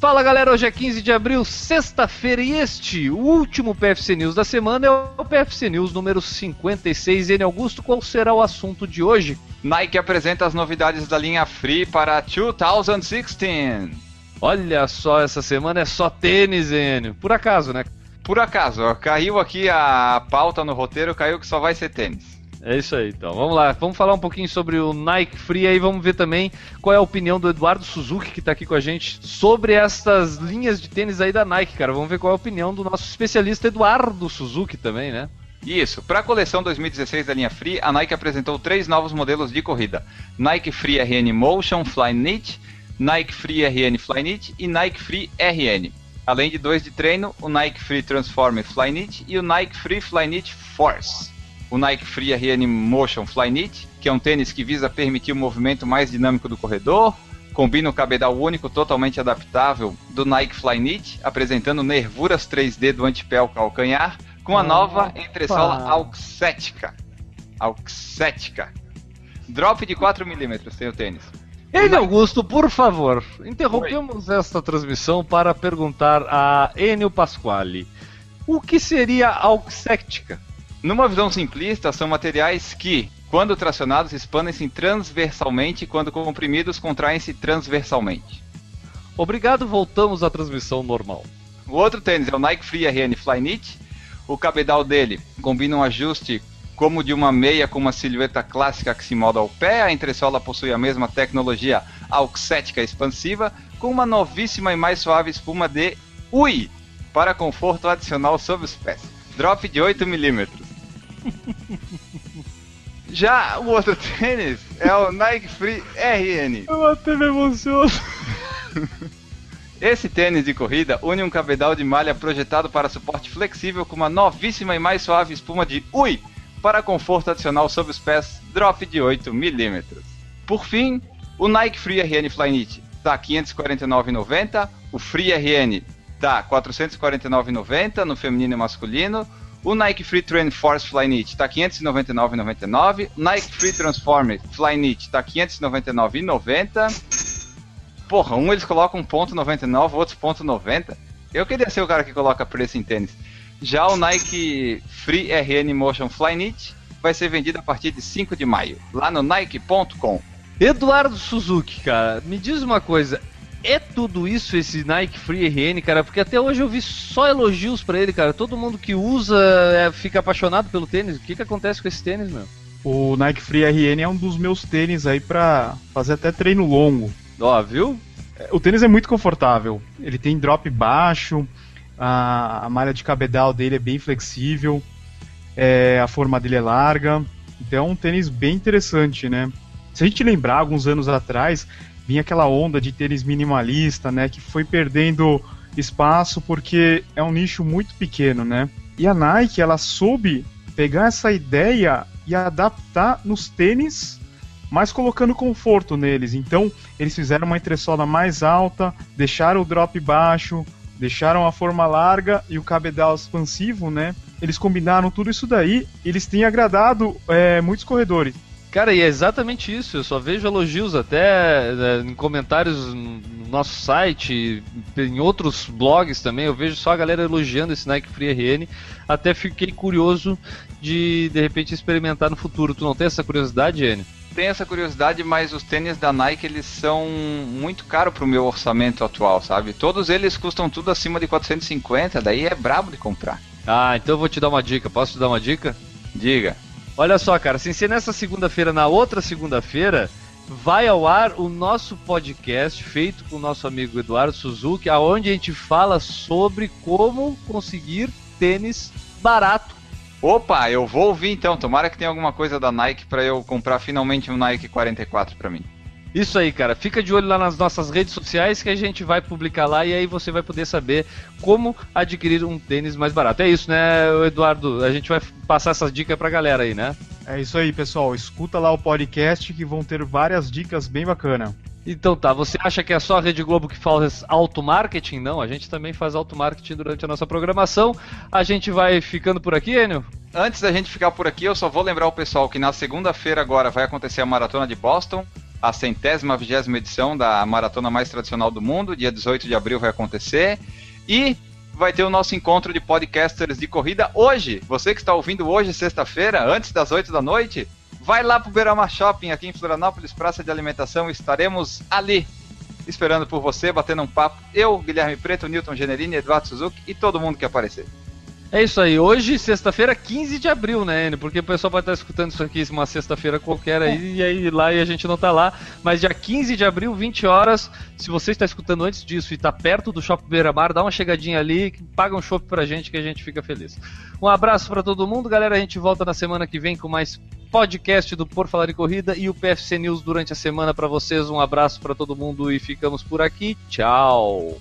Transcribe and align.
Fala 0.00 0.22
galera, 0.22 0.50
hoje 0.50 0.66
é 0.66 0.70
15 0.70 1.02
de 1.02 1.12
abril, 1.12 1.44
sexta-feira, 1.44 2.40
e 2.40 2.52
este, 2.52 3.10
o 3.10 3.18
último 3.18 3.74
PFC 3.74 4.16
News 4.16 4.34
da 4.34 4.44
semana, 4.44 4.86
é 4.86 4.90
o 4.90 5.22
PFC 5.26 5.68
News 5.68 5.92
número 5.92 6.22
56. 6.22 7.28
N 7.28 7.44
Augusto, 7.44 7.82
qual 7.82 8.00
será 8.00 8.32
o 8.32 8.40
assunto 8.40 8.86
de 8.86 9.02
hoje? 9.02 9.38
Nike 9.62 9.98
apresenta 9.98 10.46
as 10.46 10.54
novidades 10.54 11.06
da 11.06 11.18
linha 11.18 11.44
Free 11.44 11.84
para 11.84 12.18
2016. 12.22 13.90
Olha 14.40 14.88
só, 14.88 15.20
essa 15.20 15.42
semana 15.42 15.80
é 15.80 15.84
só 15.84 16.08
tênis, 16.08 16.72
Enio. 16.72 17.14
Por 17.14 17.30
acaso, 17.30 17.74
né? 17.74 17.84
Por 18.24 18.38
acaso, 18.38 18.82
ó, 18.82 18.94
caiu 18.94 19.38
aqui 19.38 19.68
a 19.68 20.24
pauta 20.30 20.64
no 20.64 20.72
roteiro, 20.72 21.14
caiu 21.14 21.38
que 21.38 21.46
só 21.46 21.60
vai 21.60 21.74
ser 21.74 21.90
tênis. 21.90 22.39
É 22.62 22.76
isso 22.76 22.94
aí, 22.94 23.08
então. 23.08 23.32
Vamos 23.32 23.54
lá, 23.54 23.72
vamos 23.72 23.96
falar 23.96 24.12
um 24.12 24.18
pouquinho 24.18 24.48
sobre 24.48 24.78
o 24.78 24.92
Nike 24.92 25.36
Free 25.38 25.66
aí, 25.66 25.78
vamos 25.78 26.04
ver 26.04 26.14
também 26.14 26.52
qual 26.82 26.92
é 26.92 26.96
a 26.96 27.00
opinião 27.00 27.40
do 27.40 27.48
Eduardo 27.48 27.84
Suzuki, 27.84 28.30
que 28.30 28.40
está 28.40 28.52
aqui 28.52 28.66
com 28.66 28.74
a 28.74 28.80
gente, 28.80 29.18
sobre 29.26 29.72
essas 29.72 30.36
linhas 30.36 30.80
de 30.80 30.88
tênis 30.90 31.22
aí 31.22 31.32
da 31.32 31.44
Nike, 31.44 31.76
cara. 31.76 31.92
Vamos 31.92 32.10
ver 32.10 32.18
qual 32.18 32.30
é 32.30 32.34
a 32.34 32.36
opinião 32.36 32.74
do 32.74 32.84
nosso 32.84 33.04
especialista 33.04 33.68
Eduardo 33.68 34.28
Suzuki 34.28 34.76
também, 34.76 35.10
né? 35.10 35.30
Isso, 35.64 36.02
para 36.02 36.18
a 36.18 36.22
coleção 36.22 36.62
2016 36.62 37.26
da 37.26 37.34
linha 37.34 37.50
Free, 37.50 37.78
a 37.82 37.92
Nike 37.92 38.14
apresentou 38.14 38.58
três 38.58 38.86
novos 38.86 39.12
modelos 39.12 39.50
de 39.50 39.62
corrida: 39.62 40.04
Nike 40.38 40.70
Free 40.70 40.98
RN 40.98 41.32
Motion 41.32 41.84
Flyknit, 41.84 42.60
Nike 42.98 43.34
Free 43.34 43.64
RN 43.64 43.98
Flyknit 43.98 44.54
e 44.58 44.66
Nike 44.66 45.00
Free 45.00 45.30
RN. 45.38 45.92
Além 46.26 46.50
de 46.50 46.58
dois 46.58 46.82
de 46.82 46.90
treino, 46.90 47.34
o 47.40 47.48
Nike 47.48 47.80
Free 47.80 48.02
Transform 48.02 48.62
Flyknit 48.62 49.24
e 49.26 49.38
o 49.38 49.42
Nike 49.42 49.76
Free 49.76 50.00
Flyknit 50.00 50.54
Force 50.54 51.39
o 51.70 51.78
Nike 51.78 52.04
Free 52.04 52.34
RN 52.34 52.66
Motion 52.66 53.24
Flyknit, 53.24 53.88
que 54.00 54.08
é 54.08 54.12
um 54.12 54.18
tênis 54.18 54.52
que 54.52 54.64
visa 54.64 54.90
permitir 54.90 55.32
o 55.32 55.36
movimento 55.36 55.86
mais 55.86 56.10
dinâmico 56.10 56.48
do 56.48 56.56
corredor, 56.56 57.14
combina 57.54 57.88
o 57.88 57.92
cabedal 57.92 58.36
único 58.36 58.68
totalmente 58.68 59.20
adaptável 59.20 59.96
do 60.10 60.24
Nike 60.24 60.54
Flyknit, 60.54 61.20
apresentando 61.22 61.82
nervuras 61.82 62.46
3D 62.46 62.92
do 62.92 63.04
antepé 63.04 63.38
ao 63.38 63.48
calcanhar, 63.48 64.18
com 64.42 64.58
a 64.58 64.62
nova 64.62 65.12
entressola 65.14 65.88
auxética. 65.88 66.94
Auxética. 67.58 68.72
Drop 69.48 69.84
de 69.84 69.94
4mm 69.94 70.74
tem 70.76 70.88
o 70.88 70.92
tênis. 70.92 71.22
Enio 71.72 71.98
Augusto, 71.98 72.42
por 72.42 72.68
favor, 72.68 73.22
interrompemos 73.44 74.28
Oi. 74.28 74.38
esta 74.38 74.60
transmissão 74.60 75.24
para 75.24 75.54
perguntar 75.54 76.22
a 76.28 76.72
Enio 76.76 77.10
Pasquale 77.10 77.86
o 78.50 78.60
que 78.60 78.80
seria 78.80 79.28
auxética? 79.28 80.40
Numa 80.82 81.06
visão 81.06 81.30
simplista, 81.30 81.92
são 81.92 82.08
materiais 82.08 82.72
que, 82.72 83.10
quando 83.30 83.54
tracionados, 83.54 84.14
expandem-se 84.14 84.66
transversalmente 84.68 85.84
e, 85.84 85.86
quando 85.86 86.10
comprimidos, 86.10 86.78
contraem-se 86.78 87.34
transversalmente. 87.34 88.42
Obrigado, 89.14 89.66
voltamos 89.66 90.22
à 90.22 90.30
transmissão 90.30 90.82
normal. 90.82 91.22
O 91.68 91.74
outro 91.74 92.00
tênis 92.00 92.28
é 92.28 92.34
o 92.34 92.38
Nike 92.38 92.64
Free 92.64 92.86
RN 92.86 93.14
Flyknit. 93.14 93.78
O 94.26 94.38
cabedal 94.38 94.82
dele 94.82 95.20
combina 95.42 95.76
um 95.76 95.82
ajuste 95.82 96.42
como 96.74 97.04
de 97.04 97.12
uma 97.12 97.30
meia 97.30 97.68
com 97.68 97.78
uma 97.78 97.92
silhueta 97.92 98.42
clássica 98.42 98.94
que 98.94 99.04
se 99.04 99.14
molda 99.14 99.38
ao 99.38 99.50
pé. 99.50 99.82
A 99.82 99.92
entressola 99.92 100.40
possui 100.40 100.72
a 100.72 100.78
mesma 100.78 101.06
tecnologia 101.06 101.82
auxética 102.08 102.82
expansiva, 102.82 103.52
com 103.78 103.90
uma 103.90 104.06
novíssima 104.06 104.72
e 104.72 104.76
mais 104.76 104.98
suave 104.98 105.30
espuma 105.30 105.68
de 105.68 105.94
UI 106.32 106.70
para 107.12 107.34
conforto 107.34 107.86
adicional 107.86 108.38
sob 108.38 108.64
os 108.64 108.72
pés. 108.72 109.02
Drop 109.36 109.68
de 109.68 109.80
8 109.80 110.06
milímetros. 110.06 110.69
Já 113.12 113.58
o 113.58 113.66
outro 113.66 113.96
tênis 113.96 114.60
é 114.78 114.94
o 114.94 115.10
Nike 115.10 115.48
Free 115.48 115.82
RN. 115.96 116.64
Eu 116.68 116.86
até 116.86 117.16
me 117.16 117.26
emociono. 117.26 117.90
Esse 119.80 120.08
tênis 120.08 120.44
de 120.44 120.52
corrida 120.52 120.98
une 121.02 121.22
um 121.22 121.30
cabedal 121.30 121.74
de 121.74 121.82
malha 121.82 122.14
projetado 122.14 122.68
para 122.68 122.88
suporte 122.88 123.30
flexível 123.30 123.84
com 123.86 123.96
uma 123.96 124.08
novíssima 124.08 124.76
e 124.76 124.78
mais 124.78 125.02
suave 125.02 125.32
espuma 125.32 125.64
de 125.64 125.82
UI 125.92 126.22
para 126.60 126.82
conforto 126.82 127.30
adicional 127.30 127.68
sob 127.68 127.90
os 127.90 127.98
pés, 127.98 128.40
drop 128.52 128.84
de 128.84 129.00
8 129.00 129.32
mm. 129.32 129.82
Por 130.46 130.66
fim, 130.66 131.00
o 131.38 131.48
Nike 131.48 131.78
Free 131.78 132.02
RN 132.02 132.28
Flyknit 132.28 132.82
está 132.98 133.18
549,90, 133.18 134.68
o 134.92 134.98
Free 134.98 135.32
RN 135.32 135.82
está 136.14 136.42
449,90 136.42 138.04
no 138.04 138.14
feminino 138.14 138.52
e 138.52 138.56
masculino, 138.56 139.26
o 139.62 139.74
Nike 139.74 140.02
Free 140.02 140.22
Train 140.22 140.50
Force 140.50 140.86
Flyknit 140.86 141.36
tá 141.36 141.48
599,99. 141.48 143.10
Nike 143.16 143.52
Free 143.52 143.72
Transformer 143.72 144.40
Flyknit 144.52 145.10
tá 145.10 145.22
599,90. 145.22 147.50
Porra, 148.08 148.36
um 148.36 148.52
eles 148.52 148.64
colocam 148.64 149.04
ponto 149.04 149.34
.99, 149.34 149.92
outros 149.92 150.16
ponto 150.16 150.42
.90. 150.42 150.96
Eu 151.32 151.46
queria 151.46 151.70
ser 151.70 151.82
o 151.82 151.86
cara 151.86 152.02
que 152.02 152.12
coloca 152.12 152.44
preço 152.44 152.76
em 152.76 152.82
tênis. 152.82 153.16
Já 153.62 153.86
o 153.86 153.96
Nike 153.96 154.82
Free 154.88 155.30
RN 155.30 155.72
Motion 155.74 156.08
Flyknit 156.08 156.74
vai 157.02 157.14
ser 157.14 157.28
vendido 157.28 157.58
a 157.58 157.62
partir 157.62 157.90
de 157.90 158.00
5 158.00 158.34
de 158.34 158.44
maio, 158.44 158.78
lá 158.92 159.10
no 159.10 159.22
nike.com. 159.22 160.20
Eduardo 160.58 161.16
Suzuki, 161.16 161.80
cara, 161.80 162.22
me 162.26 162.36
diz 162.36 162.62
uma 162.62 162.80
coisa, 162.80 163.20
é 163.62 163.78
tudo 163.78 164.26
isso 164.26 164.56
esse 164.56 164.84
Nike 164.84 165.18
Free 165.18 165.46
RN, 165.48 165.80
cara? 165.82 166.02
Porque 166.02 166.20
até 166.20 166.40
hoje 166.40 166.62
eu 166.62 166.68
vi 166.68 166.80
só 166.80 167.28
elogios 167.28 167.82
para 167.82 167.98
ele, 167.98 168.12
cara. 168.12 168.32
Todo 168.32 168.56
mundo 168.56 168.78
que 168.78 168.94
usa 168.94 169.36
é, 169.74 169.92
fica 169.92 170.20
apaixonado 170.20 170.70
pelo 170.70 170.86
tênis. 170.86 171.16
O 171.16 171.20
que, 171.20 171.36
que 171.36 171.42
acontece 171.42 171.82
com 171.82 171.88
esse 171.88 172.02
tênis, 172.02 172.30
meu? 172.30 172.44
O 172.82 173.16
Nike 173.16 173.42
Free 173.42 173.64
RN 173.64 174.00
é 174.00 174.08
um 174.08 174.16
dos 174.16 174.38
meus 174.38 174.62
tênis 174.62 175.06
aí 175.06 175.20
pra 175.20 175.76
fazer 175.92 176.14
até 176.14 176.32
treino 176.32 176.64
longo. 176.64 177.12
Ó, 177.38 177.62
viu? 177.62 177.98
É, 178.38 178.48
o 178.52 178.58
tênis 178.58 178.82
é 178.82 178.88
muito 178.88 179.08
confortável. 179.08 179.82
Ele 180.00 180.16
tem 180.16 180.38
drop 180.38 180.68
baixo, 180.70 181.46
a, 181.98 182.66
a 182.66 182.70
malha 182.70 182.94
de 182.94 183.04
cabedal 183.04 183.52
dele 183.52 183.76
é 183.76 183.78
bem 183.78 183.98
flexível, 183.98 184.82
é, 185.54 186.00
a 186.02 186.08
forma 186.08 186.40
dele 186.40 186.56
é 186.56 186.60
larga. 186.60 187.22
Então 187.60 187.86
é 187.86 187.90
um 187.90 187.94
tênis 187.94 188.30
bem 188.30 188.54
interessante, 188.54 189.28
né? 189.28 189.52
Se 189.92 190.04
a 190.04 190.06
gente 190.06 190.24
lembrar, 190.24 190.54
alguns 190.54 190.86
anos 190.86 191.08
atrás, 191.08 191.66
vinha 192.10 192.22
aquela 192.22 192.48
onda 192.48 192.80
de 192.80 192.90
tênis 192.90 193.22
minimalista, 193.22 194.10
né, 194.10 194.28
que 194.28 194.40
foi 194.40 194.64
perdendo 194.64 195.40
espaço 195.76 196.40
porque 196.40 197.04
é 197.14 197.22
um 197.22 197.30
nicho 197.30 197.64
muito 197.64 197.94
pequeno, 197.94 198.44
né? 198.44 198.68
E 198.98 199.06
a 199.06 199.14
Nike, 199.14 199.62
ela 199.62 199.78
soube 199.78 200.44
pegar 200.74 201.06
essa 201.06 201.30
ideia 201.30 202.04
e 202.26 202.34
adaptar 202.34 203.20
nos 203.24 203.48
tênis, 203.48 204.20
mas 204.68 204.90
colocando 204.90 205.36
conforto 205.36 205.96
neles. 205.96 206.34
Então, 206.34 206.72
eles 206.98 207.14
fizeram 207.14 207.46
uma 207.46 207.56
entressola 207.56 208.04
mais 208.04 208.42
alta, 208.42 208.92
deixaram 209.16 209.62
o 209.62 209.64
drop 209.64 210.00
baixo, 210.00 210.66
deixaram 210.98 211.46
a 211.46 211.52
forma 211.52 211.86
larga 211.86 212.44
e 212.48 212.58
o 212.58 212.64
cabedal 212.64 213.14
expansivo, 213.14 213.88
né? 213.88 214.16
Eles 214.42 214.58
combinaram 214.58 215.12
tudo 215.12 215.30
isso 215.30 215.46
daí, 215.46 215.86
eles 216.04 216.26
têm 216.26 216.42
agradado 216.42 217.16
é, 217.28 217.60
muitos 217.60 217.84
corredores. 217.84 218.34
Cara, 218.70 218.94
e 218.94 219.00
é 219.00 219.06
exatamente 219.06 219.76
isso. 219.76 219.96
Eu 219.96 220.04
só 220.04 220.18
vejo 220.18 220.46
elogios 220.46 220.94
até 220.94 221.72
né, 221.72 222.04
em 222.06 222.14
comentários 222.14 222.94
no 222.94 223.20
nosso 223.48 223.80
site, 223.80 224.62
em 224.96 225.18
outros 225.18 225.66
blogs 225.66 226.20
também. 226.20 226.46
Eu 226.46 226.54
vejo 226.54 226.76
só 226.76 226.92
a 226.92 226.96
galera 226.96 227.22
elogiando 227.22 227.72
esse 227.72 227.88
Nike 227.88 228.08
Free 228.08 228.30
RN. 228.30 228.68
Até 229.08 229.34
fiquei 229.34 229.72
curioso 229.72 230.38
de 230.80 231.28
de 231.30 231.40
repente 231.40 231.74
experimentar 231.74 232.30
no 232.30 232.36
futuro. 232.36 232.74
Tu 232.74 232.84
não 232.84 232.94
tem 232.94 233.08
essa 233.08 233.24
curiosidade, 233.24 233.84
Enio? 233.84 234.06
Tem 234.34 234.46
essa 234.46 234.64
curiosidade, 234.64 235.24
mas 235.24 235.52
os 235.52 235.64
tênis 235.64 235.98
da 235.98 236.12
Nike 236.12 236.46
eles 236.46 236.64
são 236.64 237.08
muito 237.08 237.84
caros 237.84 238.14
pro 238.14 238.26
meu 238.26 238.46
orçamento 238.46 239.02
atual, 239.02 239.42
sabe? 239.42 239.72
Todos 239.72 240.08
eles 240.08 240.36
custam 240.36 240.70
tudo 240.70 240.92
acima 240.92 241.18
de 241.18 241.26
450, 241.26 242.22
daí 242.22 242.46
é 242.46 242.54
brabo 242.54 242.92
de 242.92 242.96
comprar. 242.96 243.42
Ah, 243.66 243.96
então 243.96 244.14
eu 244.14 244.18
vou 244.18 244.28
te 244.28 244.38
dar 244.38 244.48
uma 244.48 244.62
dica. 244.62 244.88
Posso 244.88 245.14
te 245.14 245.18
dar 245.18 245.26
uma 245.26 245.40
dica? 245.40 245.76
Diga. 246.14 246.56
Olha 246.96 247.18
só, 247.18 247.38
cara, 247.38 247.58
sem 247.58 247.72
ser 247.72 247.88
nessa 247.88 248.12
segunda-feira, 248.12 248.72
na 248.72 248.86
outra 248.86 249.20
segunda-feira, 249.20 250.10
vai 250.46 250.88
ao 250.88 251.06
ar 251.06 251.32
o 251.38 251.48
nosso 251.48 251.96
podcast 251.96 252.82
feito 252.82 253.24
com 253.24 253.36
o 253.36 253.40
nosso 253.40 253.66
amigo 253.66 253.98
Eduardo 253.98 254.32
Suzuki, 254.32 254.88
aonde 254.88 255.30
a 255.30 255.32
gente 255.32 255.52
fala 255.52 256.00
sobre 256.00 256.70
como 256.84 257.38
conseguir 257.46 258.10
tênis 258.38 258.92
barato. 259.22 259.74
Opa, 260.20 260.70
eu 260.70 260.86
vou 260.86 261.08
ouvir 261.08 261.30
então. 261.30 261.56
Tomara 261.56 261.88
que 261.88 261.96
tenha 261.96 262.10
alguma 262.10 262.32
coisa 262.32 262.60
da 262.60 262.70
Nike 262.70 263.06
para 263.06 263.24
eu 263.24 263.42
comprar 263.42 263.78
finalmente 263.78 264.30
um 264.30 264.36
Nike 264.36 264.68
44 264.68 265.36
para 265.36 265.48
mim. 265.48 265.64
Isso 266.14 266.38
aí, 266.38 266.50
cara. 266.50 266.74
Fica 266.74 267.02
de 267.02 267.14
olho 267.14 267.28
lá 267.28 267.38
nas 267.38 267.56
nossas 267.56 267.90
redes 267.90 268.12
sociais 268.12 268.62
que 268.62 268.68
a 268.68 268.74
gente 268.74 269.04
vai 269.04 269.20
publicar 269.20 269.66
lá 269.66 269.86
e 269.86 269.92
aí 269.92 270.06
você 270.06 270.30
vai 270.30 270.42
poder 270.42 270.66
saber 270.66 271.06
como 271.40 271.76
adquirir 271.94 272.44
um 272.44 272.58
tênis 272.58 272.96
mais 272.96 273.12
barato. 273.12 273.42
É 273.42 273.48
isso, 273.48 273.70
né, 273.70 274.08
Eduardo? 274.26 274.84
A 274.84 274.90
gente 274.90 275.08
vai 275.08 275.20
passar 275.46 275.70
essas 275.70 275.92
dicas 275.92 276.18
pra 276.18 276.28
galera 276.28 276.64
aí, 276.64 276.74
né? 276.74 276.96
É 277.26 277.40
isso 277.40 277.56
aí, 277.56 277.72
pessoal. 277.72 278.14
Escuta 278.14 278.58
lá 278.58 278.72
o 278.72 278.78
podcast 278.78 279.52
que 279.52 279.64
vão 279.64 279.84
ter 279.84 280.02
várias 280.04 280.50
dicas 280.50 280.88
bem 280.88 281.06
bacanas. 281.06 281.54
Então 281.86 282.14
tá, 282.14 282.32
você 282.32 282.58
acha 282.60 282.82
que 282.82 282.92
é 282.92 283.00
só 283.00 283.18
a 283.18 283.20
Rede 283.20 283.42
Globo 283.42 283.66
que 283.66 283.76
faz 283.76 284.22
auto-marketing? 284.28 285.18
Não, 285.18 285.40
a 285.40 285.46
gente 285.46 285.70
também 285.70 285.92
faz 285.92 286.14
auto-marketing 286.14 286.76
durante 286.76 287.04
a 287.04 287.08
nossa 287.08 287.26
programação. 287.26 287.96
A 288.30 288.42
gente 288.42 288.70
vai 288.70 289.00
ficando 289.00 289.40
por 289.40 289.54
aqui, 289.54 289.78
Enio? 289.78 290.04
Antes 290.34 290.60
da 290.60 290.70
gente 290.70 290.90
ficar 290.90 291.10
por 291.10 291.26
aqui, 291.26 291.46
eu 291.46 291.54
só 291.54 291.68
vou 291.68 291.82
lembrar 291.82 292.06
o 292.06 292.12
pessoal 292.12 292.48
que 292.48 292.58
na 292.58 292.72
segunda-feira 292.72 293.40
agora 293.40 293.70
vai 293.70 293.84
acontecer 293.84 294.20
a 294.20 294.26
Maratona 294.26 294.66
de 294.66 294.76
Boston 294.76 295.24
a 295.60 295.72
centésima, 295.72 296.36
vigésima 296.36 296.78
edição 296.78 297.16
da 297.16 297.44
maratona 297.44 297.90
mais 297.90 298.08
tradicional 298.08 298.50
do 298.50 298.60
mundo. 298.60 298.96
Dia 298.96 299.12
18 299.12 299.46
de 299.46 299.54
abril 299.54 299.78
vai 299.78 299.90
acontecer. 299.90 300.58
E 301.08 301.36
vai 301.74 301.92
ter 301.92 302.04
o 302.04 302.10
nosso 302.10 302.34
encontro 302.34 302.72
de 302.72 302.80
podcasters 302.80 303.58
de 303.58 303.66
corrida 303.66 304.10
hoje. 304.14 304.60
Você 304.68 304.94
que 304.94 305.00
está 305.00 305.14
ouvindo 305.14 305.48
hoje, 305.48 305.72
sexta-feira, 305.72 306.44
antes 306.44 306.72
das 306.72 306.92
8 306.92 307.10
da 307.10 307.22
noite, 307.22 307.66
vai 308.00 308.22
lá 308.22 308.38
para 308.38 308.50
o 308.50 308.52
Beirama 308.52 308.88
Shopping 308.88 309.30
aqui 309.30 309.48
em 309.48 309.52
Florianópolis, 309.52 310.12
praça 310.12 310.44
de 310.44 310.50
alimentação. 310.50 311.10
Estaremos 311.10 311.82
ali 311.90 312.26
esperando 312.86 313.26
por 313.26 313.40
você, 313.40 313.72
batendo 313.72 314.02
um 314.02 314.06
papo. 314.06 314.42
Eu, 314.52 314.78
Guilherme 314.78 315.16
Preto, 315.16 315.48
Newton 315.48 315.74
Generini, 315.74 316.16
Eduardo 316.16 316.48
Suzuki 316.48 316.82
e 316.86 316.94
todo 316.94 317.20
mundo 317.20 317.38
que 317.38 317.44
aparecer. 317.44 317.86
É 318.52 318.62
isso 318.62 318.80
aí. 318.80 318.98
Hoje, 318.98 319.38
sexta-feira, 319.38 319.94
15 319.94 320.38
de 320.40 320.48
abril, 320.48 320.84
né, 320.84 321.06
Enio? 321.06 321.18
Porque 321.18 321.38
o 321.38 321.42
pessoal 321.42 321.70
vai 321.70 321.80
estar 321.80 321.92
escutando 321.92 322.32
isso 322.32 322.42
aqui 322.42 322.64
uma 322.70 322.84
sexta-feira 322.84 323.38
qualquer 323.38 323.80
aí, 323.80 324.16
e 324.16 324.22
aí 324.22 324.50
lá 324.50 324.72
e 324.72 324.80
a 324.80 324.84
gente 324.84 325.06
não 325.06 325.16
tá 325.16 325.30
lá. 325.30 325.52
Mas 325.84 326.00
dia 326.00 326.12
15 326.12 326.56
de 326.56 326.64
abril, 326.64 326.92
20 326.92 327.26
horas. 327.28 327.70
Se 327.96 328.10
você 328.10 328.32
está 328.32 328.44
escutando 328.44 328.82
antes 328.84 329.04
disso 329.04 329.32
e 329.32 329.36
está 329.36 329.52
perto 329.52 329.92
do 329.92 330.02
Shopping 330.02 330.28
Beira 330.28 330.52
Mar, 330.52 330.72
dá 330.72 330.82
uma 330.82 330.90
chegadinha 330.90 331.38
ali, 331.38 331.72
paga 331.94 332.16
um 332.16 332.22
shopping 332.22 332.48
pra 332.48 332.66
gente 332.66 332.90
que 332.90 332.96
a 332.96 333.02
gente 333.02 333.22
fica 333.22 333.40
feliz. 333.40 333.78
Um 334.20 334.26
abraço 334.26 334.68
para 334.68 334.82
todo 334.82 335.06
mundo, 335.06 335.28
galera. 335.28 335.54
A 335.54 335.60
gente 335.60 335.78
volta 335.78 336.04
na 336.04 336.12
semana 336.12 336.46
que 336.46 336.58
vem 336.58 336.76
com 336.76 336.88
mais 336.88 337.20
podcast 337.52 338.16
do 338.16 338.26
Por 338.26 338.48
Falar 338.48 338.68
em 338.68 338.74
Corrida 338.74 339.16
e 339.16 339.28
o 339.28 339.34
PFC 339.34 339.78
News 339.78 340.02
durante 340.02 340.32
a 340.32 340.36
semana 340.36 340.74
para 340.74 340.88
vocês. 340.88 341.30
Um 341.30 341.38
abraço 341.38 341.80
para 341.80 341.94
todo 341.94 342.16
mundo 342.16 342.50
e 342.50 342.58
ficamos 342.58 343.02
por 343.02 343.22
aqui. 343.22 343.56
Tchau. 343.68 344.60